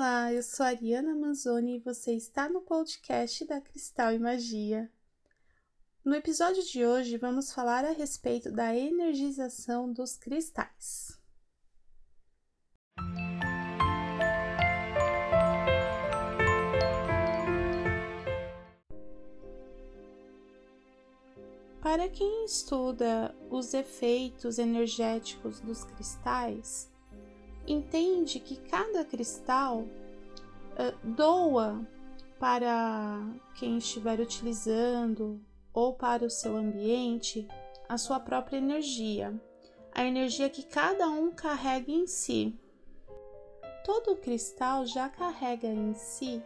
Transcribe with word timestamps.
Olá, 0.00 0.32
eu 0.32 0.42
sou 0.42 0.64
Ariana 0.64 1.14
Manzoni 1.14 1.76
e 1.76 1.78
você 1.78 2.14
está 2.14 2.48
no 2.48 2.62
podcast 2.62 3.44
da 3.44 3.60
Cristal 3.60 4.14
e 4.14 4.18
Magia. 4.18 4.90
No 6.02 6.14
episódio 6.14 6.64
de 6.64 6.86
hoje, 6.86 7.18
vamos 7.18 7.52
falar 7.52 7.84
a 7.84 7.90
respeito 7.90 8.50
da 8.50 8.74
energização 8.74 9.92
dos 9.92 10.16
cristais. 10.16 11.20
Para 21.82 22.08
quem 22.08 22.46
estuda 22.46 23.36
os 23.50 23.74
efeitos 23.74 24.58
energéticos 24.58 25.60
dos 25.60 25.84
cristais, 25.84 26.90
entende 27.72 28.40
que 28.40 28.56
cada 28.56 29.04
cristal 29.04 29.80
uh, 29.80 31.06
doa 31.06 31.86
para 32.38 33.20
quem 33.54 33.78
estiver 33.78 34.18
utilizando 34.18 35.40
ou 35.72 35.94
para 35.94 36.24
o 36.24 36.30
seu 36.30 36.56
ambiente 36.56 37.46
a 37.88 37.98
sua 37.98 38.18
própria 38.18 38.56
energia, 38.56 39.34
a 39.92 40.04
energia 40.04 40.48
que 40.48 40.62
cada 40.62 41.08
um 41.08 41.30
carrega 41.30 41.90
em 41.90 42.06
si. 42.06 42.58
Todo 43.84 44.16
cristal 44.16 44.86
já 44.86 45.08
carrega 45.08 45.66
em 45.66 45.94
si 45.94 46.42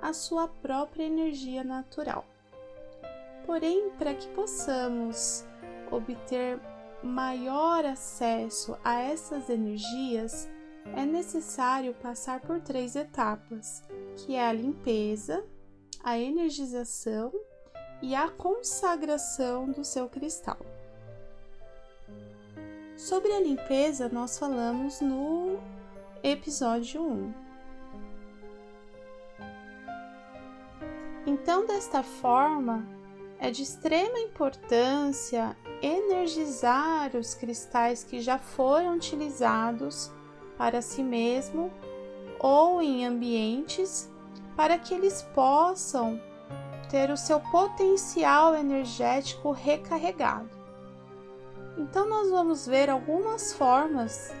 a 0.00 0.12
sua 0.12 0.48
própria 0.48 1.04
energia 1.04 1.62
natural. 1.62 2.24
Porém, 3.46 3.90
para 3.98 4.14
que 4.14 4.28
possamos 4.28 5.46
obter 5.90 6.60
maior 7.02 7.84
acesso 7.84 8.76
a 8.84 9.00
essas 9.00 9.48
energias, 9.48 10.48
é 10.96 11.04
necessário 11.04 11.94
passar 11.94 12.40
por 12.40 12.60
três 12.60 12.96
etapas, 12.96 13.82
que 14.16 14.34
é 14.34 14.46
a 14.46 14.52
limpeza, 14.52 15.44
a 16.02 16.18
energização 16.18 17.32
e 18.02 18.14
a 18.14 18.28
consagração 18.28 19.70
do 19.70 19.84
seu 19.84 20.08
cristal. 20.08 20.58
Sobre 22.96 23.32
a 23.32 23.40
limpeza, 23.40 24.08
nós 24.08 24.38
falamos 24.38 25.00
no 25.00 25.58
episódio 26.22 27.02
1. 27.02 27.34
Então, 31.26 31.66
desta 31.66 32.02
forma, 32.02 32.86
é 33.38 33.50
de 33.50 33.62
extrema 33.62 34.18
importância 34.18 35.56
energizar 35.80 37.16
os 37.16 37.34
cristais 37.34 38.04
que 38.04 38.20
já 38.20 38.38
foram 38.38 38.96
utilizados 38.96 40.10
para 40.60 40.82
si 40.82 41.02
mesmo 41.02 41.72
ou 42.38 42.82
em 42.82 43.06
ambientes 43.06 44.10
para 44.54 44.78
que 44.78 44.92
eles 44.92 45.22
possam 45.34 46.20
ter 46.90 47.08
o 47.08 47.16
seu 47.16 47.40
potencial 47.40 48.54
energético 48.54 49.52
recarregado. 49.52 50.50
Então, 51.78 52.06
nós 52.06 52.28
vamos 52.28 52.66
ver 52.66 52.90
algumas 52.90 53.54
formas 53.54 54.34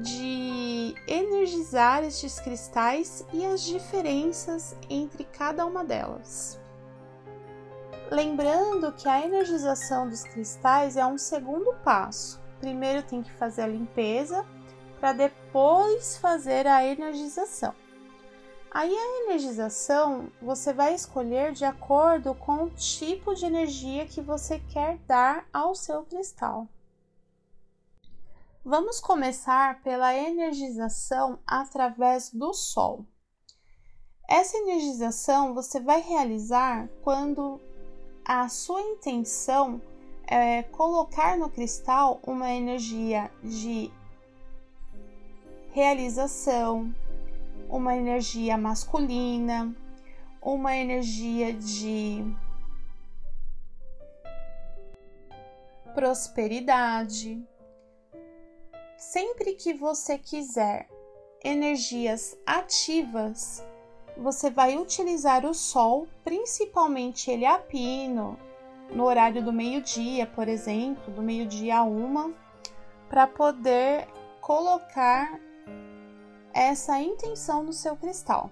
de 0.00 0.96
energizar 1.06 2.02
estes 2.02 2.40
cristais 2.40 3.24
e 3.32 3.46
as 3.46 3.62
diferenças 3.62 4.76
entre 4.90 5.22
cada 5.22 5.64
uma 5.64 5.84
delas. 5.84 6.58
Lembrando 8.10 8.90
que 8.90 9.08
a 9.08 9.24
energização 9.24 10.08
dos 10.08 10.24
cristais 10.24 10.96
é 10.96 11.06
um 11.06 11.16
segundo 11.16 11.72
passo. 11.84 12.40
Primeiro 12.58 13.04
tem 13.04 13.22
que 13.22 13.30
fazer 13.30 13.62
a 13.62 13.68
limpeza 13.68 14.44
para 15.00 15.12
depois 15.12 16.16
fazer 16.16 16.66
a 16.66 16.84
energização. 16.84 17.74
Aí 18.70 18.94
a 18.94 19.24
energização 19.24 20.30
você 20.42 20.72
vai 20.72 20.94
escolher 20.94 21.52
de 21.52 21.64
acordo 21.64 22.34
com 22.34 22.64
o 22.64 22.70
tipo 22.70 23.34
de 23.34 23.46
energia 23.46 24.06
que 24.06 24.20
você 24.20 24.58
quer 24.58 24.98
dar 25.06 25.46
ao 25.52 25.74
seu 25.74 26.04
cristal. 26.04 26.68
Vamos 28.64 29.00
começar 29.00 29.80
pela 29.82 30.14
energização 30.14 31.38
através 31.46 32.30
do 32.32 32.52
Sol. 32.52 33.06
Essa 34.28 34.58
energização 34.58 35.54
você 35.54 35.78
vai 35.78 36.02
realizar 36.02 36.88
quando 37.02 37.60
a 38.24 38.48
sua 38.48 38.82
intenção 38.82 39.80
é 40.26 40.64
colocar 40.64 41.38
no 41.38 41.48
cristal 41.48 42.20
uma 42.26 42.50
energia 42.50 43.30
de 43.42 43.90
realização, 45.76 46.90
uma 47.68 47.94
energia 47.94 48.56
masculina, 48.56 49.76
uma 50.40 50.74
energia 50.74 51.52
de 51.52 52.24
prosperidade. 55.94 57.46
Sempre 58.96 59.52
que 59.52 59.74
você 59.74 60.16
quiser 60.16 60.88
energias 61.44 62.34
ativas, 62.46 63.62
você 64.16 64.48
vai 64.48 64.78
utilizar 64.78 65.44
o 65.44 65.52
sol, 65.52 66.08
principalmente 66.24 67.30
ele 67.30 67.44
a 67.44 67.58
pino, 67.58 68.40
no 68.90 69.04
horário 69.04 69.44
do 69.44 69.52
meio-dia, 69.52 70.26
por 70.26 70.48
exemplo, 70.48 71.12
do 71.12 71.20
meio-dia 71.20 71.80
a 71.80 71.82
uma, 71.82 72.32
para 73.10 73.26
poder 73.26 74.08
colocar 74.40 75.44
essa 76.56 76.98
intenção 76.98 77.62
no 77.62 77.72
seu 77.72 77.94
cristal. 77.96 78.50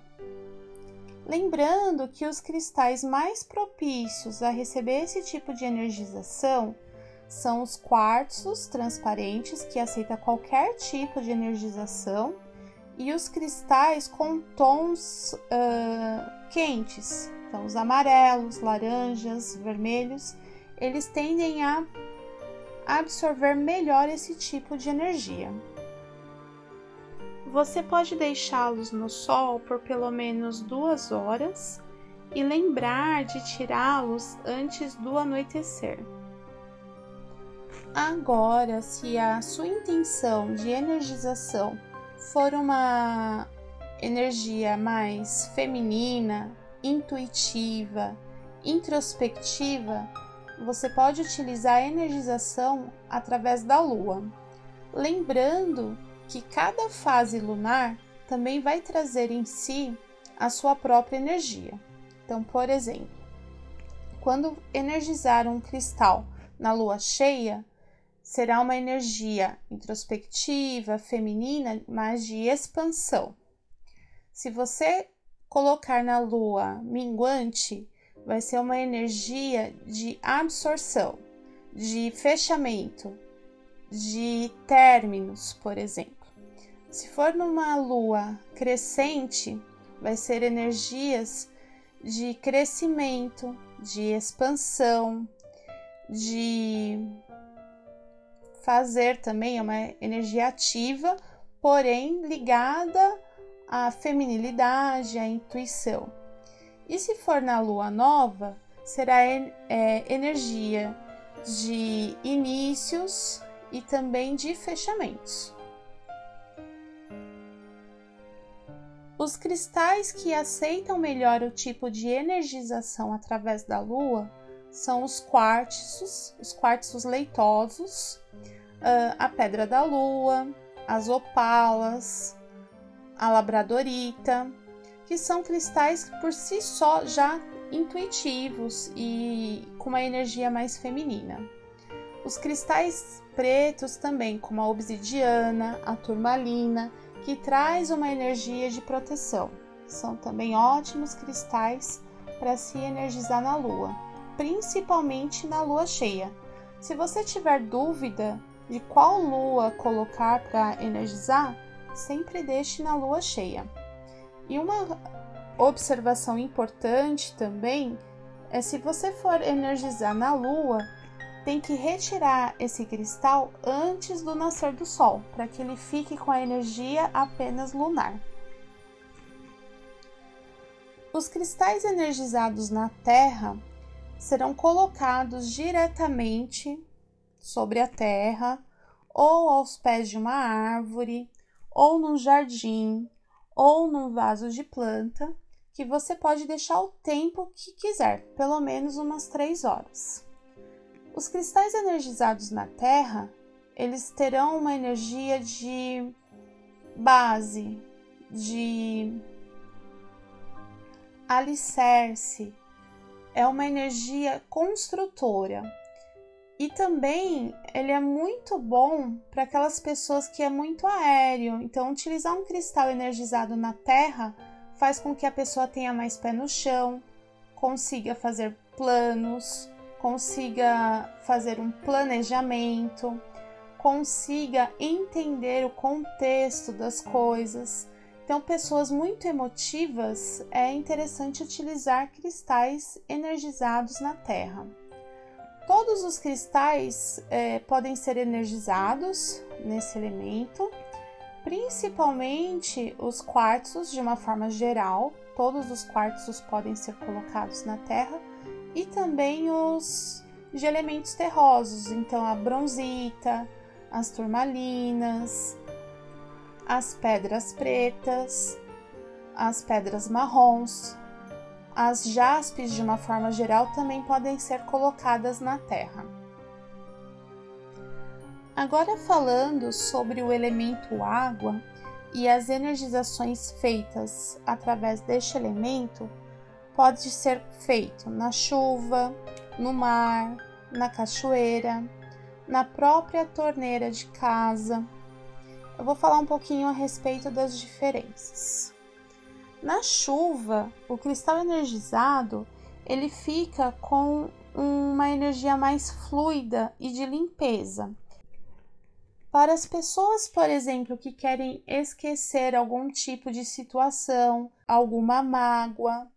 Lembrando 1.26 2.06
que 2.06 2.26
os 2.26 2.38
cristais 2.38 3.02
mais 3.02 3.42
propícios 3.42 4.42
a 4.42 4.50
receber 4.50 5.04
esse 5.04 5.22
tipo 5.22 5.54
de 5.54 5.64
energização 5.64 6.74
são 7.26 7.62
os 7.62 7.76
quartzos 7.76 8.66
transparentes, 8.66 9.64
que 9.64 9.78
aceita 9.78 10.18
qualquer 10.18 10.74
tipo 10.74 11.22
de 11.22 11.30
energização, 11.30 12.34
e 12.98 13.10
os 13.12 13.26
cristais 13.26 14.06
com 14.06 14.40
tons 14.54 15.32
uh, 15.32 16.50
quentes, 16.50 17.30
então 17.48 17.64
os 17.64 17.74
amarelos, 17.74 18.60
laranjas, 18.60 19.56
vermelhos, 19.56 20.36
eles 20.78 21.06
tendem 21.06 21.64
a 21.64 21.84
absorver 22.86 23.54
melhor 23.54 24.10
esse 24.10 24.34
tipo 24.34 24.76
de 24.76 24.90
energia. 24.90 25.50
Você 27.54 27.84
pode 27.84 28.16
deixá-los 28.16 28.90
no 28.90 29.08
sol 29.08 29.60
por 29.60 29.78
pelo 29.78 30.10
menos 30.10 30.60
duas 30.60 31.12
horas 31.12 31.80
e 32.34 32.42
lembrar 32.42 33.24
de 33.26 33.40
tirá-los 33.54 34.36
antes 34.44 34.96
do 34.96 35.16
anoitecer. 35.16 36.04
Agora, 37.94 38.82
se 38.82 39.16
a 39.16 39.40
sua 39.40 39.68
intenção 39.68 40.52
de 40.56 40.68
energização 40.68 41.78
for 42.32 42.52
uma 42.54 43.46
energia 44.02 44.76
mais 44.76 45.46
feminina, 45.54 46.50
intuitiva, 46.82 48.16
introspectiva, 48.64 50.08
você 50.66 50.90
pode 50.90 51.22
utilizar 51.22 51.76
a 51.76 51.86
energização 51.86 52.92
através 53.08 53.62
da 53.62 53.78
lua. 53.78 54.24
Lembrando 54.92 55.96
que 56.28 56.42
cada 56.42 56.88
fase 56.88 57.38
lunar 57.38 57.98
também 58.28 58.60
vai 58.60 58.80
trazer 58.80 59.30
em 59.30 59.44
si 59.44 59.96
a 60.36 60.50
sua 60.50 60.74
própria 60.74 61.16
energia. 61.16 61.78
Então, 62.24 62.42
por 62.42 62.68
exemplo, 62.68 63.08
quando 64.20 64.56
energizar 64.72 65.46
um 65.46 65.60
cristal 65.60 66.26
na 66.58 66.72
lua 66.72 66.98
cheia, 66.98 67.64
será 68.22 68.60
uma 68.60 68.76
energia 68.76 69.58
introspectiva, 69.70 70.98
feminina, 70.98 71.82
mas 71.86 72.24
de 72.24 72.48
expansão. 72.48 73.36
Se 74.32 74.50
você 74.50 75.08
colocar 75.48 76.02
na 76.02 76.18
lua 76.18 76.80
minguante, 76.82 77.88
vai 78.24 78.40
ser 78.40 78.58
uma 78.58 78.78
energia 78.78 79.72
de 79.86 80.18
absorção, 80.22 81.18
de 81.72 82.10
fechamento, 82.10 83.16
de 83.94 84.50
términos, 84.66 85.52
por 85.62 85.78
exemplo. 85.78 86.26
Se 86.90 87.08
for 87.08 87.34
numa 87.34 87.76
lua 87.76 88.38
crescente, 88.54 89.60
vai 90.00 90.16
ser 90.16 90.42
energias 90.42 91.48
de 92.02 92.34
crescimento, 92.34 93.56
de 93.80 94.12
expansão, 94.12 95.26
de 96.08 96.98
fazer 98.62 99.18
também, 99.18 99.58
é 99.58 99.62
uma 99.62 99.94
energia 100.00 100.48
ativa, 100.48 101.16
porém 101.60 102.26
ligada 102.26 103.18
à 103.68 103.90
feminilidade, 103.90 105.18
à 105.18 105.26
intuição. 105.26 106.12
E 106.88 106.98
se 106.98 107.14
for 107.14 107.40
na 107.40 107.60
lua 107.60 107.90
nova, 107.90 108.56
será 108.84 109.22
é, 109.24 110.04
energia 110.12 110.94
de 111.44 112.16
inícios, 112.22 113.42
e 113.70 113.80
também 113.80 114.36
de 114.36 114.54
fechamentos. 114.54 115.54
Os 119.16 119.36
cristais 119.36 120.10
que 120.10 120.34
aceitam 120.34 120.98
melhor 120.98 121.42
o 121.42 121.50
tipo 121.50 121.90
de 121.90 122.08
energização 122.08 123.12
através 123.12 123.62
da 123.62 123.78
lua 123.80 124.30
são 124.70 125.04
os 125.04 125.20
quartzos, 125.20 126.34
os 126.40 126.52
quartzos 126.52 127.04
leitosos, 127.04 128.20
ah, 128.82 129.14
a 129.18 129.28
pedra 129.28 129.66
da 129.66 129.84
lua, 129.84 130.48
as 130.88 131.08
opalas, 131.08 132.36
a 133.16 133.30
labradorita, 133.30 134.50
que 135.06 135.16
são 135.16 135.42
cristais 135.42 136.10
por 136.20 136.32
si 136.32 136.60
só 136.60 137.06
já 137.06 137.40
intuitivos 137.70 138.90
e 138.96 139.66
com 139.78 139.90
uma 139.90 140.02
energia 140.02 140.50
mais 140.50 140.76
feminina. 140.76 141.38
Os 142.24 142.38
cristais 142.38 143.22
pretos 143.36 143.96
também, 143.96 144.38
como 144.38 144.62
a 144.62 144.68
obsidiana, 144.68 145.78
a 145.84 145.94
turmalina, 145.94 146.90
que 147.22 147.36
traz 147.36 147.90
uma 147.90 148.10
energia 148.10 148.70
de 148.70 148.80
proteção. 148.80 149.50
São 149.86 150.16
também 150.16 150.56
ótimos 150.56 151.14
cristais 151.14 152.02
para 152.38 152.56
se 152.56 152.78
energizar 152.78 153.42
na 153.42 153.56
lua, 153.56 153.94
principalmente 154.36 155.46
na 155.46 155.62
lua 155.62 155.86
cheia. 155.86 156.32
Se 156.80 156.94
você 156.94 157.22
tiver 157.22 157.60
dúvida 157.60 158.40
de 158.68 158.80
qual 158.80 159.20
lua 159.20 159.70
colocar 159.72 160.40
para 160.44 160.82
energizar, 160.82 161.54
sempre 161.94 162.42
deixe 162.42 162.82
na 162.82 162.96
lua 162.96 163.20
cheia. 163.20 163.68
E 164.48 164.58
uma 164.58 164.98
observação 165.58 166.38
importante 166.38 167.34
também 167.36 167.98
é 168.50 168.62
se 168.62 168.78
você 168.78 169.12
for 169.12 169.42
energizar 169.42 170.14
na 170.14 170.34
lua, 170.34 170.78
tem 171.44 171.60
que 171.60 171.74
retirar 171.74 172.54
esse 172.58 172.86
cristal 172.86 173.52
antes 173.62 174.22
do 174.22 174.34
nascer 174.34 174.72
do 174.72 174.86
sol, 174.86 175.22
para 175.32 175.46
que 175.46 175.60
ele 175.60 175.76
fique 175.76 176.16
com 176.16 176.30
a 176.30 176.40
energia 176.40 177.10
apenas 177.12 177.72
lunar. 177.72 178.18
Os 181.12 181.28
cristais 181.28 181.84
energizados 181.84 182.70
na 182.70 182.88
Terra 183.04 183.56
serão 184.18 184.54
colocados 184.54 185.50
diretamente 185.52 186.82
sobre 187.38 187.78
a 187.78 187.86
terra, 187.86 188.58
ou 189.10 189.50
aos 189.50 189.76
pés 189.76 190.08
de 190.08 190.16
uma 190.16 190.32
árvore, 190.32 191.30
ou 191.70 191.98
num 191.98 192.16
jardim, 192.16 193.08
ou 193.54 193.86
num 193.86 194.12
vaso 194.12 194.48
de 194.48 194.64
planta, 194.64 195.30
que 195.74 195.84
você 195.84 196.16
pode 196.16 196.46
deixar 196.46 196.80
o 196.80 196.88
tempo 197.02 197.52
que 197.54 197.72
quiser, 197.72 198.24
pelo 198.34 198.60
menos 198.60 198.96
umas 198.96 199.28
três 199.28 199.62
horas. 199.62 200.23
Os 201.14 201.28
cristais 201.28 201.72
energizados 201.74 202.50
na 202.50 202.66
Terra, 202.66 203.32
eles 203.76 204.10
terão 204.10 204.58
uma 204.58 204.74
energia 204.74 205.38
de 205.38 206.12
base, 206.96 207.80
de 208.28 209.16
alicerce, 211.28 212.52
é 213.32 213.46
uma 213.46 213.64
energia 213.64 214.42
construtora. 214.50 215.62
E 216.58 216.68
também 216.68 217.54
ele 217.72 217.92
é 217.92 218.00
muito 218.00 218.58
bom 218.58 219.16
para 219.30 219.44
aquelas 219.44 219.78
pessoas 219.78 220.26
que 220.26 220.42
é 220.42 220.50
muito 220.50 220.84
aéreo. 220.84 221.62
Então, 221.62 221.92
utilizar 221.92 222.34
um 222.36 222.44
cristal 222.44 222.90
energizado 222.90 223.54
na 223.54 223.72
terra 223.72 224.34
faz 224.76 224.98
com 224.98 225.14
que 225.14 225.26
a 225.26 225.32
pessoa 225.32 225.68
tenha 225.68 225.92
mais 225.92 226.16
pé 226.16 226.32
no 226.32 226.48
chão, 226.48 227.00
consiga 227.54 228.16
fazer 228.16 228.56
planos, 228.76 229.68
consiga 230.04 231.10
fazer 231.22 231.58
um 231.58 231.70
planejamento, 231.70 233.18
consiga 233.78 234.70
entender 234.78 235.64
o 235.64 235.70
contexto 235.70 236.72
das 236.72 237.00
coisas. 237.00 237.88
Então, 238.22 238.38
pessoas 238.38 238.90
muito 238.90 239.26
emotivas 239.26 240.44
é 240.50 240.70
interessante 240.70 241.42
utilizar 241.42 242.12
cristais 242.12 242.98
energizados 243.08 243.98
na 243.98 244.12
Terra. 244.12 244.66
Todos 245.66 246.04
os 246.04 246.18
cristais 246.18 247.24
é, 247.30 247.60
podem 247.60 247.96
ser 247.96 248.18
energizados 248.18 249.42
nesse 249.64 249.96
elemento, 249.96 250.70
principalmente 251.42 252.94
os 252.98 253.22
quartzos 253.22 253.90
de 253.90 254.00
uma 254.00 254.16
forma 254.16 254.50
geral. 254.50 255.14
Todos 255.34 255.70
os 255.70 255.82
quartzos 255.84 256.42
podem 256.42 256.76
ser 256.76 256.94
colocados 256.96 257.64
na 257.64 257.78
Terra 257.78 258.33
e 258.74 258.84
também 258.86 259.50
os 259.50 260.22
de 260.52 260.66
elementos 260.66 261.14
terrosos, 261.14 261.90
então 261.90 262.24
a 262.24 262.34
bronzita, 262.34 263.48
as 263.90 264.10
turmalinas, 264.10 265.56
as 266.66 266.94
pedras 266.94 267.52
pretas, 267.52 268.58
as 269.34 269.62
pedras 269.62 270.08
marrons, 270.08 270.96
as 271.74 272.04
jaspes 272.04 272.72
de 272.72 272.80
uma 272.80 272.96
forma 272.96 273.32
geral 273.32 273.72
também 273.74 274.02
podem 274.02 274.38
ser 274.38 274.60
colocadas 274.66 275.40
na 275.40 275.58
terra. 275.58 276.04
Agora 278.54 278.96
falando 278.96 279.72
sobre 279.72 280.22
o 280.22 280.32
elemento 280.32 281.02
água 281.02 281.60
e 282.14 282.28
as 282.28 282.48
energizações 282.48 283.50
feitas 283.60 284.40
através 284.46 285.00
deste 285.00 285.36
elemento, 285.36 286.08
pode 286.76 287.10
ser 287.10 287.42
feito 287.60 288.10
na 288.10 288.32
chuva, 288.32 289.14
no 289.58 289.72
mar, 289.72 290.36
na 290.70 290.88
cachoeira, 290.88 291.84
na 292.46 292.64
própria 292.64 293.24
torneira 293.24 293.90
de 293.90 294.06
casa. 294.06 294.84
Eu 295.78 295.84
vou 295.84 295.94
falar 295.94 296.18
um 296.18 296.26
pouquinho 296.26 296.68
a 296.68 296.72
respeito 296.72 297.30
das 297.30 297.58
diferenças. 297.58 298.74
Na 299.62 299.82
chuva, 299.82 300.70
o 300.88 300.98
cristal 300.98 301.38
energizado 301.38 302.46
ele 302.86 303.08
fica 303.08 303.72
com 303.80 304.28
uma 304.54 305.08
energia 305.08 305.56
mais 305.56 305.90
fluida 305.90 306.72
e 306.78 306.92
de 306.92 307.06
limpeza. 307.06 307.90
Para 309.32 309.52
as 309.52 309.66
pessoas, 309.66 310.28
por 310.28 310.48
exemplo, 310.48 310.96
que 310.96 311.10
querem 311.10 311.62
esquecer 311.66 312.54
algum 312.54 312.88
tipo 312.88 313.32
de 313.32 313.44
situação, 313.44 314.52
alguma 314.68 315.22
mágoa, 315.22 316.08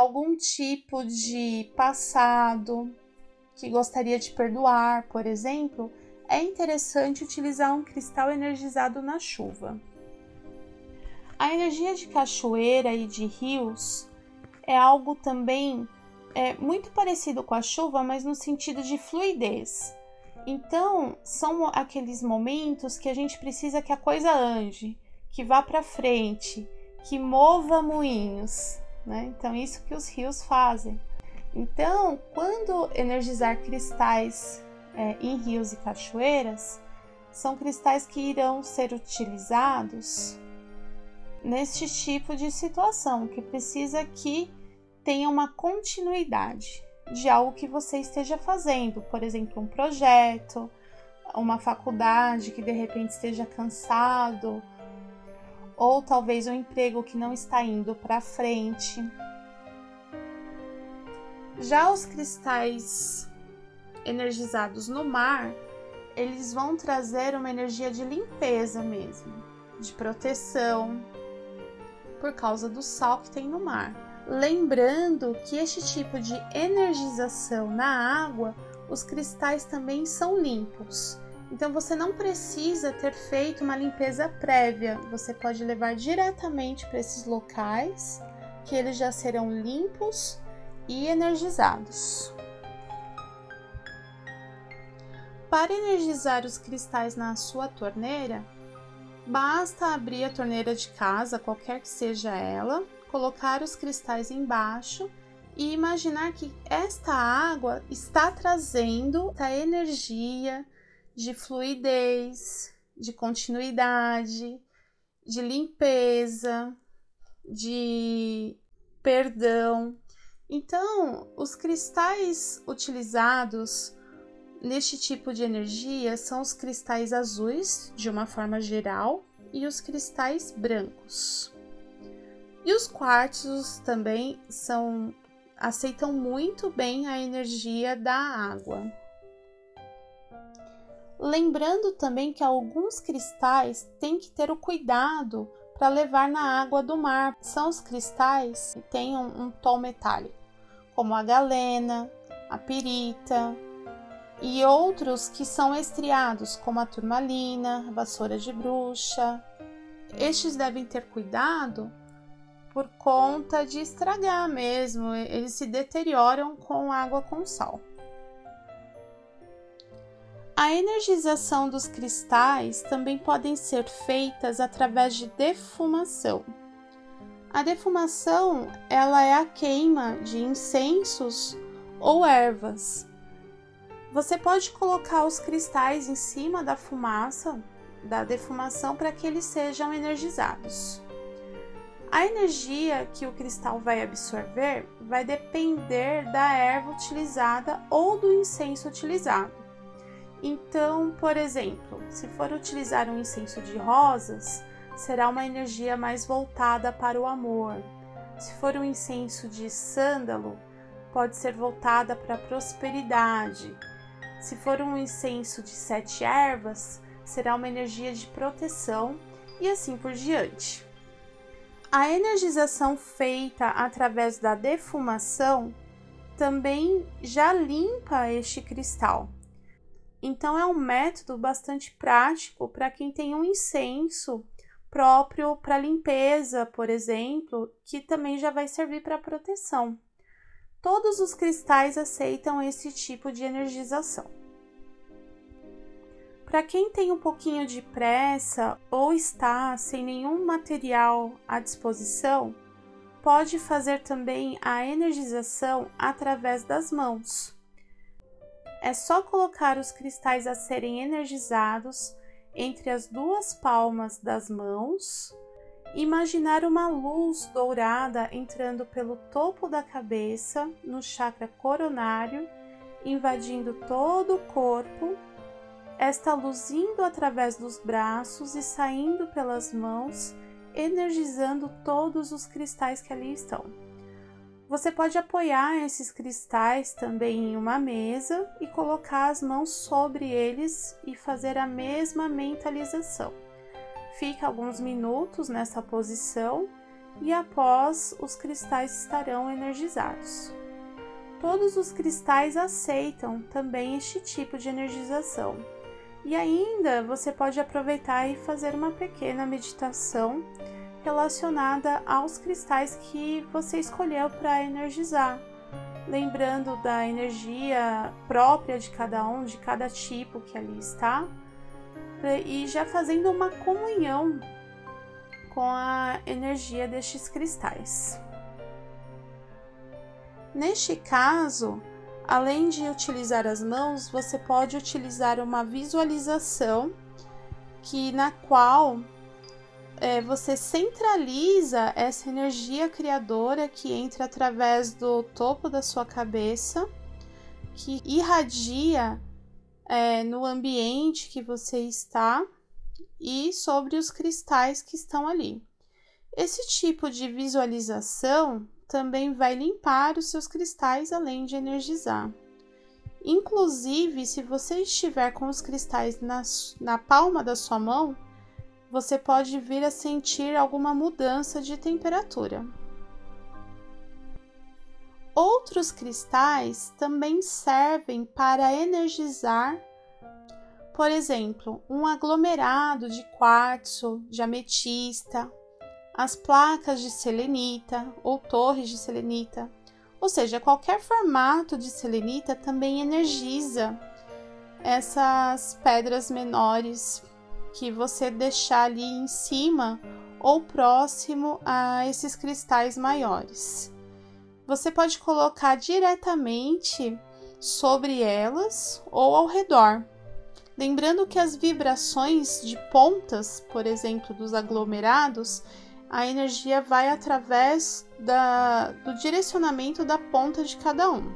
algum 0.00 0.34
tipo 0.34 1.04
de 1.04 1.70
passado 1.76 2.90
que 3.54 3.68
gostaria 3.68 4.18
de 4.18 4.30
perdoar, 4.30 5.06
por 5.08 5.26
exemplo, 5.26 5.92
é 6.26 6.42
interessante 6.42 7.22
utilizar 7.22 7.74
um 7.74 7.82
cristal 7.82 8.30
energizado 8.30 9.02
na 9.02 9.18
chuva. 9.18 9.78
A 11.38 11.52
energia 11.52 11.94
de 11.94 12.06
cachoeira 12.06 12.94
e 12.94 13.06
de 13.06 13.26
rios 13.26 14.08
é 14.62 14.74
algo 14.74 15.14
também 15.14 15.86
é, 16.34 16.54
muito 16.54 16.90
parecido 16.92 17.42
com 17.42 17.54
a 17.54 17.60
chuva, 17.60 18.02
mas 18.02 18.24
no 18.24 18.34
sentido 18.34 18.82
de 18.82 18.96
fluidez. 18.96 19.94
Então, 20.46 21.18
são 21.22 21.66
aqueles 21.66 22.22
momentos 22.22 22.96
que 22.96 23.08
a 23.10 23.14
gente 23.14 23.38
precisa 23.38 23.82
que 23.82 23.92
a 23.92 23.98
coisa 23.98 24.32
ande, 24.32 24.96
que 25.30 25.44
vá 25.44 25.60
para 25.60 25.82
frente, 25.82 26.66
que 27.04 27.18
mova 27.18 27.82
moinhos, 27.82 28.79
né? 29.04 29.32
Então, 29.36 29.54
isso 29.54 29.82
que 29.84 29.94
os 29.94 30.08
rios 30.08 30.42
fazem. 30.42 31.00
Então, 31.54 32.18
quando 32.32 32.90
energizar 32.94 33.60
cristais 33.62 34.64
é, 34.94 35.16
em 35.20 35.36
rios 35.36 35.72
e 35.72 35.76
cachoeiras, 35.76 36.80
são 37.32 37.56
cristais 37.56 38.06
que 38.06 38.20
irão 38.20 38.62
ser 38.62 38.92
utilizados 38.92 40.38
neste 41.42 41.88
tipo 41.88 42.36
de 42.36 42.50
situação, 42.50 43.26
que 43.26 43.40
precisa 43.40 44.04
que 44.04 44.50
tenha 45.02 45.28
uma 45.28 45.48
continuidade 45.48 46.82
de 47.12 47.28
algo 47.28 47.52
que 47.52 47.66
você 47.66 47.98
esteja 47.98 48.36
fazendo, 48.36 49.00
por 49.02 49.22
exemplo, 49.22 49.62
um 49.62 49.66
projeto, 49.66 50.70
uma 51.34 51.58
faculdade 51.58 52.50
que 52.50 52.62
de 52.62 52.72
repente 52.72 53.10
esteja 53.10 53.46
cansado, 53.46 54.62
ou 55.80 56.02
talvez 56.02 56.46
um 56.46 56.52
emprego 56.52 57.02
que 57.02 57.16
não 57.16 57.32
está 57.32 57.62
indo 57.64 57.94
para 57.94 58.20
frente. 58.20 59.02
Já 61.58 61.90
os 61.90 62.04
cristais 62.04 63.26
energizados 64.04 64.88
no 64.88 65.02
mar, 65.02 65.50
eles 66.14 66.52
vão 66.52 66.76
trazer 66.76 67.34
uma 67.34 67.48
energia 67.48 67.90
de 67.90 68.04
limpeza 68.04 68.82
mesmo, 68.82 69.32
de 69.80 69.90
proteção, 69.94 71.02
por 72.20 72.34
causa 72.34 72.68
do 72.68 72.82
sal 72.82 73.22
que 73.22 73.30
tem 73.30 73.48
no 73.48 73.58
mar. 73.58 73.94
Lembrando 74.26 75.34
que 75.46 75.56
este 75.56 75.82
tipo 75.94 76.20
de 76.20 76.34
energização 76.54 77.70
na 77.70 78.26
água, 78.26 78.54
os 78.90 79.02
cristais 79.02 79.64
também 79.64 80.04
são 80.04 80.38
limpos. 80.38 81.18
Então 81.50 81.72
você 81.72 81.96
não 81.96 82.12
precisa 82.12 82.92
ter 82.92 83.12
feito 83.12 83.64
uma 83.64 83.76
limpeza 83.76 84.28
prévia, 84.28 84.98
você 85.10 85.34
pode 85.34 85.64
levar 85.64 85.96
diretamente 85.96 86.86
para 86.86 87.00
esses 87.00 87.24
locais 87.24 88.22
que 88.64 88.76
eles 88.76 88.96
já 88.96 89.10
serão 89.10 89.50
limpos 89.50 90.38
e 90.86 91.08
energizados. 91.08 92.32
Para 95.48 95.72
energizar 95.72 96.46
os 96.46 96.56
cristais 96.56 97.16
na 97.16 97.34
sua 97.34 97.66
torneira, 97.66 98.44
Basta 99.30 99.94
abrir 99.94 100.24
a 100.24 100.30
torneira 100.30 100.74
de 100.74 100.88
casa, 100.88 101.38
qualquer 101.38 101.80
que 101.80 101.88
seja 101.88 102.34
ela, 102.34 102.82
colocar 103.12 103.62
os 103.62 103.76
cristais 103.76 104.28
embaixo 104.28 105.08
e 105.56 105.72
imaginar 105.72 106.32
que 106.32 106.52
esta 106.64 107.12
água 107.12 107.80
está 107.88 108.32
trazendo 108.32 109.32
a 109.38 109.54
energia 109.54 110.66
de 111.14 111.34
fluidez, 111.34 112.72
de 112.96 113.12
continuidade, 113.12 114.60
de 115.26 115.40
limpeza, 115.40 116.76
de 117.44 118.56
perdão. 119.02 119.96
Então, 120.48 121.28
os 121.36 121.54
cristais 121.54 122.62
utilizados 122.66 123.94
neste 124.60 124.98
tipo 124.98 125.32
de 125.32 125.42
energia 125.42 126.16
são 126.16 126.40
os 126.40 126.52
cristais 126.52 127.12
azuis, 127.12 127.92
de 127.96 128.10
uma 128.10 128.26
forma 128.26 128.60
geral, 128.60 129.24
e 129.52 129.66
os 129.66 129.80
cristais 129.80 130.52
brancos. 130.52 131.52
E 132.64 132.74
os 132.74 132.86
quartzos 132.86 133.78
também 133.78 134.38
são 134.48 135.14
aceitam 135.56 136.12
muito 136.12 136.70
bem 136.70 137.06
a 137.06 137.20
energia 137.20 137.94
da 137.94 138.14
água. 138.14 138.90
Lembrando 141.22 141.92
também 141.92 142.32
que 142.32 142.42
alguns 142.42 142.98
cristais 142.98 143.86
têm 144.00 144.18
que 144.18 144.30
ter 144.30 144.50
o 144.50 144.56
cuidado 144.56 145.46
para 145.78 145.88
levar 145.88 146.30
na 146.30 146.62
água 146.62 146.82
do 146.82 146.96
mar. 146.96 147.36
São 147.42 147.68
os 147.68 147.78
cristais 147.78 148.72
que 148.72 148.80
têm 148.80 149.14
um, 149.14 149.42
um 149.42 149.50
tom 149.50 149.78
metálico, 149.78 150.34
como 150.94 151.14
a 151.14 151.22
galena, 151.22 152.10
a 152.48 152.56
pirita, 152.56 153.54
e 154.40 154.64
outros 154.64 155.28
que 155.28 155.44
são 155.44 155.74
estriados, 155.74 156.56
como 156.56 156.80
a 156.80 156.86
turmalina, 156.86 157.84
a 157.86 157.92
vassoura 157.92 158.38
de 158.38 158.50
bruxa. 158.50 159.44
Estes 160.18 160.56
devem 160.56 160.86
ter 160.86 161.06
cuidado 161.10 161.92
por 162.72 162.88
conta 162.98 163.66
de 163.66 163.80
estragar 163.80 164.48
mesmo, 164.48 165.14
eles 165.14 165.52
se 165.52 165.66
deterioram 165.66 166.56
com 166.56 166.90
água 166.90 167.20
com 167.20 167.44
sal. 167.44 167.80
A 170.60 170.74
energização 170.74 171.70
dos 171.70 171.88
cristais 171.88 172.82
também 172.82 173.16
podem 173.16 173.56
ser 173.56 173.88
feitas 173.88 174.60
através 174.60 175.14
de 175.14 175.26
defumação. 175.28 176.44
A 177.50 177.62
defumação, 177.62 178.68
ela 178.90 179.22
é 179.22 179.32
a 179.32 179.46
queima 179.46 180.18
de 180.18 180.36
incensos 180.36 181.56
ou 181.98 182.26
ervas. 182.26 183.08
Você 184.12 184.36
pode 184.36 184.70
colocar 184.72 185.24
os 185.24 185.40
cristais 185.40 186.10
em 186.10 186.14
cima 186.14 186.62
da 186.62 186.76
fumaça 186.76 187.58
da 188.04 188.22
defumação 188.22 188.94
para 188.94 189.12
que 189.12 189.26
eles 189.26 189.46
sejam 189.46 189.94
energizados. 189.94 191.00
A 192.12 192.26
energia 192.26 193.08
que 193.14 193.24
o 193.24 193.32
cristal 193.32 193.80
vai 193.80 194.02
absorver 194.02 194.86
vai 195.00 195.24
depender 195.24 196.30
da 196.30 196.52
erva 196.52 196.90
utilizada 196.90 197.80
ou 197.88 198.18
do 198.18 198.30
incenso 198.30 198.88
utilizado. 198.88 199.59
Então, 200.42 201.14
por 201.18 201.36
exemplo, 201.36 202.02
se 202.08 202.26
for 202.28 202.50
utilizar 202.52 203.08
um 203.08 203.18
incenso 203.18 203.60
de 203.60 203.76
rosas, 203.76 204.64
será 204.96 205.28
uma 205.28 205.44
energia 205.44 205.96
mais 205.96 206.24
voltada 206.24 206.92
para 206.92 207.20
o 207.20 207.26
amor. 207.26 207.82
Se 208.38 208.54
for 208.54 208.74
um 208.76 208.84
incenso 208.84 209.48
de 209.48 209.68
sândalo, 209.68 210.58
pode 211.12 211.36
ser 211.36 211.52
voltada 211.52 212.16
para 212.16 212.36
a 212.36 212.38
prosperidade. 212.38 213.76
Se 214.40 214.56
for 214.56 214.80
um 214.80 214.96
incenso 214.96 215.62
de 215.62 215.70
sete 215.70 216.24
ervas, 216.24 217.02
será 217.24 217.54
uma 217.54 217.68
energia 217.68 218.12
de 218.14 218.26
proteção 218.28 219.18
e 219.60 219.68
assim 219.68 219.96
por 219.96 220.12
diante. 220.12 220.86
A 221.92 222.08
energização 222.08 222.96
feita 222.96 223.66
através 223.66 224.38
da 224.38 224.54
defumação 224.54 225.74
também 226.36 227.06
já 227.20 227.52
limpa 227.52 228.30
este 228.30 228.62
cristal. 228.62 229.28
Então 230.22 230.58
é 230.58 230.66
um 230.66 230.74
método 230.74 231.38
bastante 231.38 231.94
prático 231.96 232.68
para 232.68 232.90
quem 232.90 233.10
tem 233.10 233.34
um 233.34 233.44
incenso 233.44 234.44
próprio 234.90 235.56
para 235.56 235.78
limpeza, 235.78 236.66
por 236.66 236.90
exemplo, 236.90 237.72
que 237.84 238.00
também 238.00 238.38
já 238.38 238.50
vai 238.50 238.66
servir 238.66 239.02
para 239.02 239.18
proteção. 239.18 239.98
Todos 240.82 241.20
os 241.20 241.34
cristais 241.34 241.96
aceitam 241.96 242.60
esse 242.60 242.92
tipo 242.92 243.30
de 243.30 243.44
energização. 243.44 244.30
Para 246.44 246.64
quem 246.64 246.90
tem 246.90 247.12
um 247.12 247.18
pouquinho 247.18 247.64
de 247.64 247.80
pressa 247.80 248.76
ou 248.90 249.12
está 249.12 249.76
sem 249.76 250.04
nenhum 250.04 250.44
material 250.44 251.32
à 251.46 251.60
disposição, 251.60 252.52
pode 253.22 253.58
fazer 253.58 254.02
também 254.02 254.58
a 254.60 254.84
energização 254.84 255.88
através 255.96 256.64
das 256.64 256.90
mãos. 256.90 257.59
É 258.80 258.92
só 258.92 259.22
colocar 259.22 259.78
os 259.78 259.92
cristais 259.92 260.46
a 260.46 260.54
serem 260.54 261.02
energizados 261.02 262.16
entre 262.54 262.90
as 262.90 263.06
duas 263.06 263.54
palmas 263.54 264.18
das 264.18 264.48
mãos, 264.48 265.34
imaginar 265.94 266.64
uma 266.64 266.88
luz 266.88 267.46
dourada 267.46 268.28
entrando 268.32 268.86
pelo 268.86 269.16
topo 269.30 269.68
da 269.68 269.82
cabeça 269.82 270.70
no 270.82 271.02
chakra 271.02 271.48
coronário, 271.48 272.48
invadindo 273.04 273.74
todo 273.86 274.36
o 274.36 274.46
corpo 274.46 275.16
esta 276.00 276.32
luz 276.32 276.70
indo 276.70 277.04
através 277.04 277.58
dos 277.58 277.78
braços 277.78 278.54
e 278.54 278.62
saindo 278.62 279.26
pelas 279.26 279.70
mãos, 279.70 280.34
energizando 280.74 281.70
todos 281.84 282.32
os 282.32 282.46
cristais 282.46 283.02
que 283.02 283.12
ali 283.12 283.34
estão. 283.34 283.66
Você 284.70 284.92
pode 284.92 285.18
apoiar 285.18 285.78
esses 285.78 286.12
cristais 286.12 286.92
também 286.92 287.38
em 287.38 287.56
uma 287.56 287.76
mesa 287.76 288.48
e 288.60 288.68
colocar 288.68 289.26
as 289.26 289.42
mãos 289.42 289.70
sobre 289.70 290.30
eles 290.30 290.96
e 291.04 291.16
fazer 291.16 291.58
a 291.58 291.66
mesma 291.66 292.28
mentalização. 292.28 293.34
Fica 294.16 294.46
alguns 294.46 294.78
minutos 294.78 295.48
nessa 295.48 295.82
posição 295.82 296.68
e 297.20 297.32
após 297.32 298.14
os 298.20 298.36
cristais 298.36 299.02
estarão 299.02 299.50
energizados. 299.50 300.54
Todos 301.40 301.76
os 301.76 301.90
cristais 301.90 302.56
aceitam 302.56 303.42
também 303.50 303.96
este 303.96 304.20
tipo 304.20 304.56
de 304.56 304.68
energização 304.68 305.56
e 306.24 306.36
ainda 306.36 307.02
você 307.02 307.32
pode 307.32 307.58
aproveitar 307.58 308.28
e 308.28 308.36
fazer 308.36 308.72
uma 308.76 308.92
pequena 308.92 309.44
meditação 309.44 310.44
relacionada 311.02 312.02
aos 312.06 312.38
cristais 312.38 312.98
que 313.02 313.46
você 313.52 313.78
escolheu 313.78 314.28
para 314.28 314.62
energizar, 314.62 315.40
lembrando 316.06 316.76
da 316.82 317.06
energia 317.06 318.12
própria 318.28 318.78
de 318.78 318.90
cada 318.90 319.26
um, 319.26 319.44
de 319.44 319.56
cada 319.58 319.88
tipo 319.88 320.40
que 320.40 320.56
ali 320.56 320.78
está, 320.78 321.26
e 322.44 322.66
já 322.66 322.84
fazendo 322.84 323.30
uma 323.30 323.50
comunhão 323.50 324.40
com 325.54 325.62
a 325.62 326.20
energia 326.26 326.86
destes 326.86 327.28
cristais. 327.28 328.20
Neste 330.54 330.96
caso, 330.96 331.80
Além 332.30 332.68
de 332.68 332.88
utilizar 332.88 333.44
as 333.44 333.60
mãos, 333.60 334.08
você 334.08 334.38
pode 334.38 334.76
utilizar 334.76 335.40
uma 335.40 335.64
visualização 335.64 336.92
que 337.82 338.12
na 338.12 338.30
qual 338.30 339.00
é, 340.00 340.22
você 340.22 340.56
centraliza 340.56 341.92
essa 341.94 342.30
energia 342.30 342.88
criadora 342.88 343.68
que 343.68 343.92
entra 343.92 344.24
através 344.24 344.94
do 344.94 345.22
topo 345.22 345.68
da 345.68 345.82
sua 345.82 346.06
cabeça, 346.06 346.88
que 347.74 348.00
irradia 348.04 349.20
é, 349.86 350.24
no 350.24 350.44
ambiente 350.44 351.28
que 351.28 351.42
você 351.42 351.80
está 351.80 352.44
e 353.20 353.52
sobre 353.52 353.96
os 353.96 354.10
cristais 354.10 354.80
que 354.80 354.96
estão 354.96 355.28
ali. 355.28 355.62
Esse 356.34 356.66
tipo 356.68 357.10
de 357.10 357.30
visualização 357.30 358.66
também 358.88 359.34
vai 359.34 359.54
limpar 359.54 360.16
os 360.16 360.30
seus 360.30 360.46
cristais 360.46 361.12
além 361.12 361.44
de 361.44 361.56
energizar. 361.56 362.32
Inclusive, 363.22 364.24
se 364.24 364.42
você 364.42 364.80
estiver 364.80 365.30
com 365.32 365.48
os 365.48 365.60
cristais 365.60 366.20
na, 366.22 366.40
na 366.80 366.96
palma 366.96 367.44
da 367.44 367.54
sua 367.54 367.78
mão, 367.78 368.16
você 368.90 369.16
pode 369.16 369.58
vir 369.60 369.84
a 369.84 369.90
sentir 369.90 370.56
alguma 370.56 370.92
mudança 370.92 371.62
de 371.62 371.76
temperatura. 371.76 372.66
Outros 375.34 375.92
cristais 375.92 376.92
também 376.98 377.40
servem 377.40 378.24
para 378.24 378.74
energizar, 378.74 379.78
por 380.94 381.10
exemplo, 381.10 381.80
um 381.88 382.04
aglomerado 382.04 383.08
de 383.08 383.22
quartzo, 383.38 384.22
de 384.28 384.42
ametista 384.42 385.50
as 386.12 386.36
placas 386.36 387.00
de 387.00 387.10
selenita 387.10 388.06
ou 388.22 388.38
torres 388.38 388.90
de 388.90 388.98
selenita, 388.98 389.70
ou 390.20 390.28
seja, 390.28 390.60
qualquer 390.60 391.00
formato 391.00 391.78
de 391.78 391.88
selenita 391.88 392.54
também 392.54 393.00
energiza 393.00 393.98
essas 394.82 395.78
pedras 395.82 396.30
menores 396.30 397.22
que 397.72 397.90
você 397.90 398.30
deixar 398.30 398.84
ali 398.84 399.02
em 399.02 399.26
cima 399.26 400.00
ou 400.38 400.60
próximo 400.62 401.60
a 401.64 402.06
esses 402.06 402.34
cristais 402.34 402.96
maiores. 402.96 403.92
Você 404.66 404.90
pode 404.90 405.18
colocar 405.18 405.74
diretamente 405.74 407.18
sobre 407.58 408.22
elas 408.22 409.02
ou 409.10 409.34
ao 409.36 409.46
redor. 409.46 410.04
Lembrando 410.78 411.26
que 411.26 411.38
as 411.38 411.54
vibrações 411.54 412.62
de 412.62 412.78
pontas, 412.90 413.66
por 413.70 413.86
exemplo, 413.86 414.34
dos 414.34 414.54
aglomerados, 414.54 415.62
a 416.08 416.26
energia 416.26 416.80
vai 416.80 417.08
através 417.08 418.06
da, 418.18 418.92
do 419.04 419.14
direcionamento 419.16 420.04
da 420.04 420.16
ponta 420.16 420.64
de 420.64 420.76
cada 420.78 421.10
um. 421.10 421.30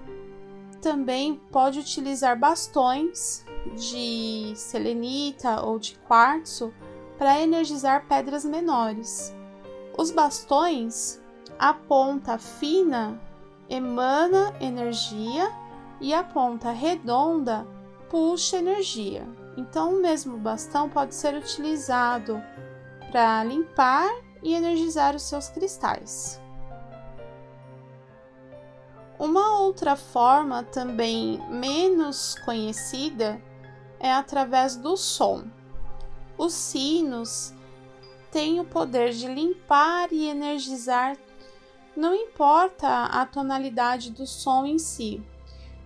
Também 0.80 1.40
pode 1.52 1.78
utilizar 1.78 2.38
bastões 2.38 3.43
de 3.76 4.52
selenita 4.56 5.62
ou 5.62 5.78
de 5.78 5.96
quartzo 6.06 6.72
para 7.18 7.40
energizar 7.40 8.06
pedras 8.06 8.44
menores. 8.44 9.34
Os 9.96 10.10
bastões, 10.10 11.20
a 11.58 11.72
ponta 11.72 12.38
fina 12.38 13.20
emana 13.68 14.54
energia 14.60 15.50
e 16.00 16.12
a 16.12 16.22
ponta 16.22 16.70
redonda 16.70 17.66
puxa 18.10 18.58
energia. 18.58 19.26
Então, 19.56 19.94
o 19.94 20.02
mesmo 20.02 20.36
bastão 20.36 20.88
pode 20.88 21.14
ser 21.14 21.34
utilizado 21.34 22.42
para 23.10 23.44
limpar 23.44 24.08
e 24.42 24.52
energizar 24.52 25.14
os 25.14 25.22
seus 25.22 25.48
cristais. 25.48 26.40
Uma 29.18 29.60
outra 29.60 29.94
forma 29.94 30.64
também 30.64 31.40
menos 31.48 32.34
conhecida 32.44 33.40
é 33.98 34.12
através 34.12 34.76
do 34.76 34.96
som. 34.96 35.44
Os 36.36 36.52
sinos 36.52 37.54
têm 38.30 38.58
o 38.58 38.64
poder 38.64 39.12
de 39.12 39.28
limpar 39.28 40.12
e 40.12 40.26
energizar, 40.26 41.16
não 41.96 42.14
importa 42.14 43.04
a 43.04 43.24
tonalidade 43.24 44.10
do 44.10 44.26
som 44.26 44.66
em 44.66 44.78
si, 44.78 45.22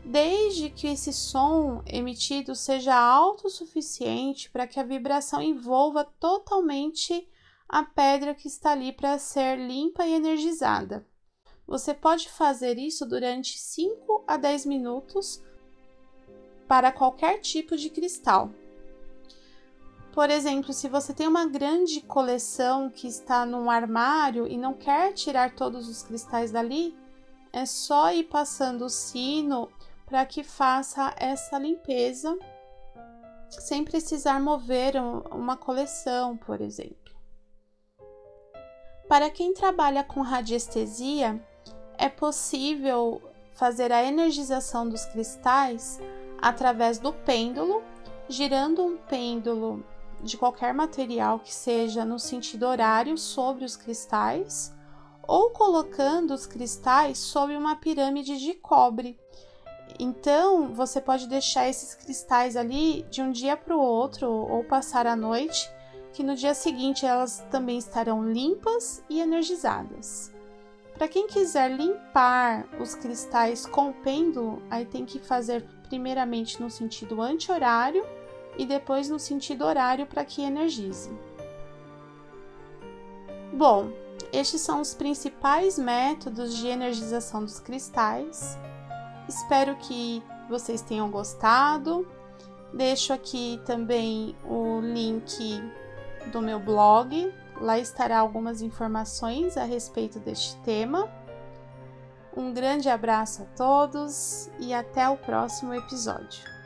desde 0.05 0.71
que 0.71 0.87
esse 0.87 1.13
som 1.13 1.83
emitido 1.87 2.55
seja 2.55 2.95
alto 2.95 3.49
o 3.49 3.51
suficiente 3.51 4.51
para 4.51 4.67
que 4.67 4.81
a 4.81 4.85
vibração 4.85 5.43
envolva 5.43 6.05
totalmente 6.05 7.29
a 7.69 7.83
pedra 7.83 8.35
que 8.35 8.49
está 8.49 8.73
ali 8.73 8.93
para 8.93 9.19
ser 9.19 9.59
limpa 9.59 10.07
e 10.07 10.15
energizada. 10.15 11.07
Você 11.67 11.93
pode 11.93 12.31
fazer 12.31 12.79
isso 12.79 13.05
durante 13.05 13.59
5 13.59 14.25
a 14.27 14.39
10 14.39 14.65
minutos 14.65 15.43
para 16.69 16.93
qualquer 16.93 17.41
tipo 17.41 17.77
de 17.77 17.89
cristal. 17.89 18.51
Por 20.13 20.31
exemplo, 20.31 20.73
se 20.73 20.89
você 20.89 21.15
tem 21.15 21.27
uma 21.27 21.47
grande 21.47 22.01
coleção 22.03 22.91
que 22.91 23.09
está 23.09 23.47
num 23.47 23.71
armário 23.71 24.47
e 24.47 24.59
não 24.59 24.75
quer 24.75 25.13
tirar 25.15 25.55
todos 25.55 25.89
os 25.89 26.03
cristais 26.03 26.51
dali, 26.51 26.95
é 27.53 27.65
só 27.65 28.13
ir 28.13 28.25
passando 28.25 28.85
o 28.85 28.91
sino 28.91 29.71
para 30.05 30.27
que 30.27 30.43
faça 30.43 31.15
essa 31.17 31.59
limpeza 31.59 32.37
sem 33.49 33.85
precisar 33.85 34.41
mover 34.41 34.95
uma 35.31 35.57
coleção, 35.57 36.37
por 36.37 36.61
exemplo. 36.61 37.17
Para 39.09 39.31
quem 39.31 39.55
trabalha 39.55 40.05
com 40.05 40.21
radiestesia, 40.21 41.43
é 41.97 42.09
possível 42.09 43.23
fazer 43.53 43.91
a 43.91 44.05
energização 44.05 44.89
dos 44.89 45.05
cristais 45.07 45.99
através 46.41 46.99
do 46.99 47.13
pêndulo, 47.13 47.83
girando 48.29 48.85
um 48.85 48.97
pêndulo 48.97 49.85
de 50.23 50.37
qualquer 50.37 50.75
material 50.75 51.39
que 51.39 51.55
seja 51.55 52.05
no 52.05 52.19
sentido 52.19 52.67
horário 52.67 53.17
sobre 53.17 53.65
os 53.65 53.77
cristais, 53.77 54.75
ou 55.27 55.51
colocando 55.51 56.33
os 56.33 56.47
cristais 56.47 57.19
sobre 57.19 57.55
uma 57.55 57.77
pirâmide 57.77 58.39
de 58.39 58.55
cobre. 58.55 59.19
Então, 59.99 60.75
você 60.75 61.01
pode 61.01 61.27
deixar 61.27 61.69
esses 61.69 61.95
cristais 61.95 62.57
ali 62.57 63.03
de 63.11 63.23
um 63.23 63.31
dia 63.31 63.57
para 63.57 63.77
o 63.77 63.81
outro 63.81 64.29
ou 64.29 64.65
passar 64.65 65.07
a 65.07 65.17
noite, 65.17 65.71
que 66.13 66.23
no 66.23 66.35
dia 66.35 66.55
seguinte 66.55 67.07
elas 67.07 67.45
também 67.51 67.79
estarão 67.79 68.31
limpas 68.31 69.03
e 69.09 69.21
energizadas. 69.21 70.33
Para 70.99 71.07
quem 71.07 71.29
quiser 71.29 71.71
limpar 71.71 72.67
os 72.81 72.97
cristais 72.97 73.65
com 73.65 73.93
pêndulo, 73.93 74.61
aí 74.69 74.85
tem 74.85 75.07
que 75.07 75.21
fazer 75.21 75.65
primeiramente 75.89 76.61
no 76.61 76.69
sentido 76.69 77.23
anti-horário 77.23 78.05
e 78.59 78.67
depois 78.67 79.09
no 79.09 79.19
sentido 79.19 79.65
horário 79.65 80.07
para 80.07 80.25
que 80.25 80.43
energize. 80.43 81.09
Bom, 83.53 83.93
estes 84.33 84.61
são 84.61 84.81
os 84.81 84.93
principais 84.93 85.79
métodos 85.79 86.57
de 86.57 86.67
energização 86.67 87.45
dos 87.45 87.61
cristais. 87.61 88.59
Espero 89.29 89.77
que 89.77 90.21
vocês 90.49 90.83
tenham 90.83 91.09
gostado. 91.13 92.09
Deixo 92.75 93.13
aqui 93.13 93.61
também 93.65 94.35
o 94.45 94.81
link 94.81 95.63
do 96.33 96.43
meu 96.43 96.59
blog. 96.59 97.33
Lá 97.61 97.79
estará 97.79 98.19
algumas 98.19 98.63
informações 98.63 99.57
a 99.57 99.65
respeito 99.65 100.19
deste 100.19 100.57
tema. 100.59 101.09
Um 102.37 102.53
grande 102.53 102.89
abraço 102.89 103.43
a 103.43 103.45
todos 103.57 104.49
e 104.61 104.73
até 104.73 105.09
o 105.09 105.17
próximo 105.17 105.75
episódio. 105.75 106.58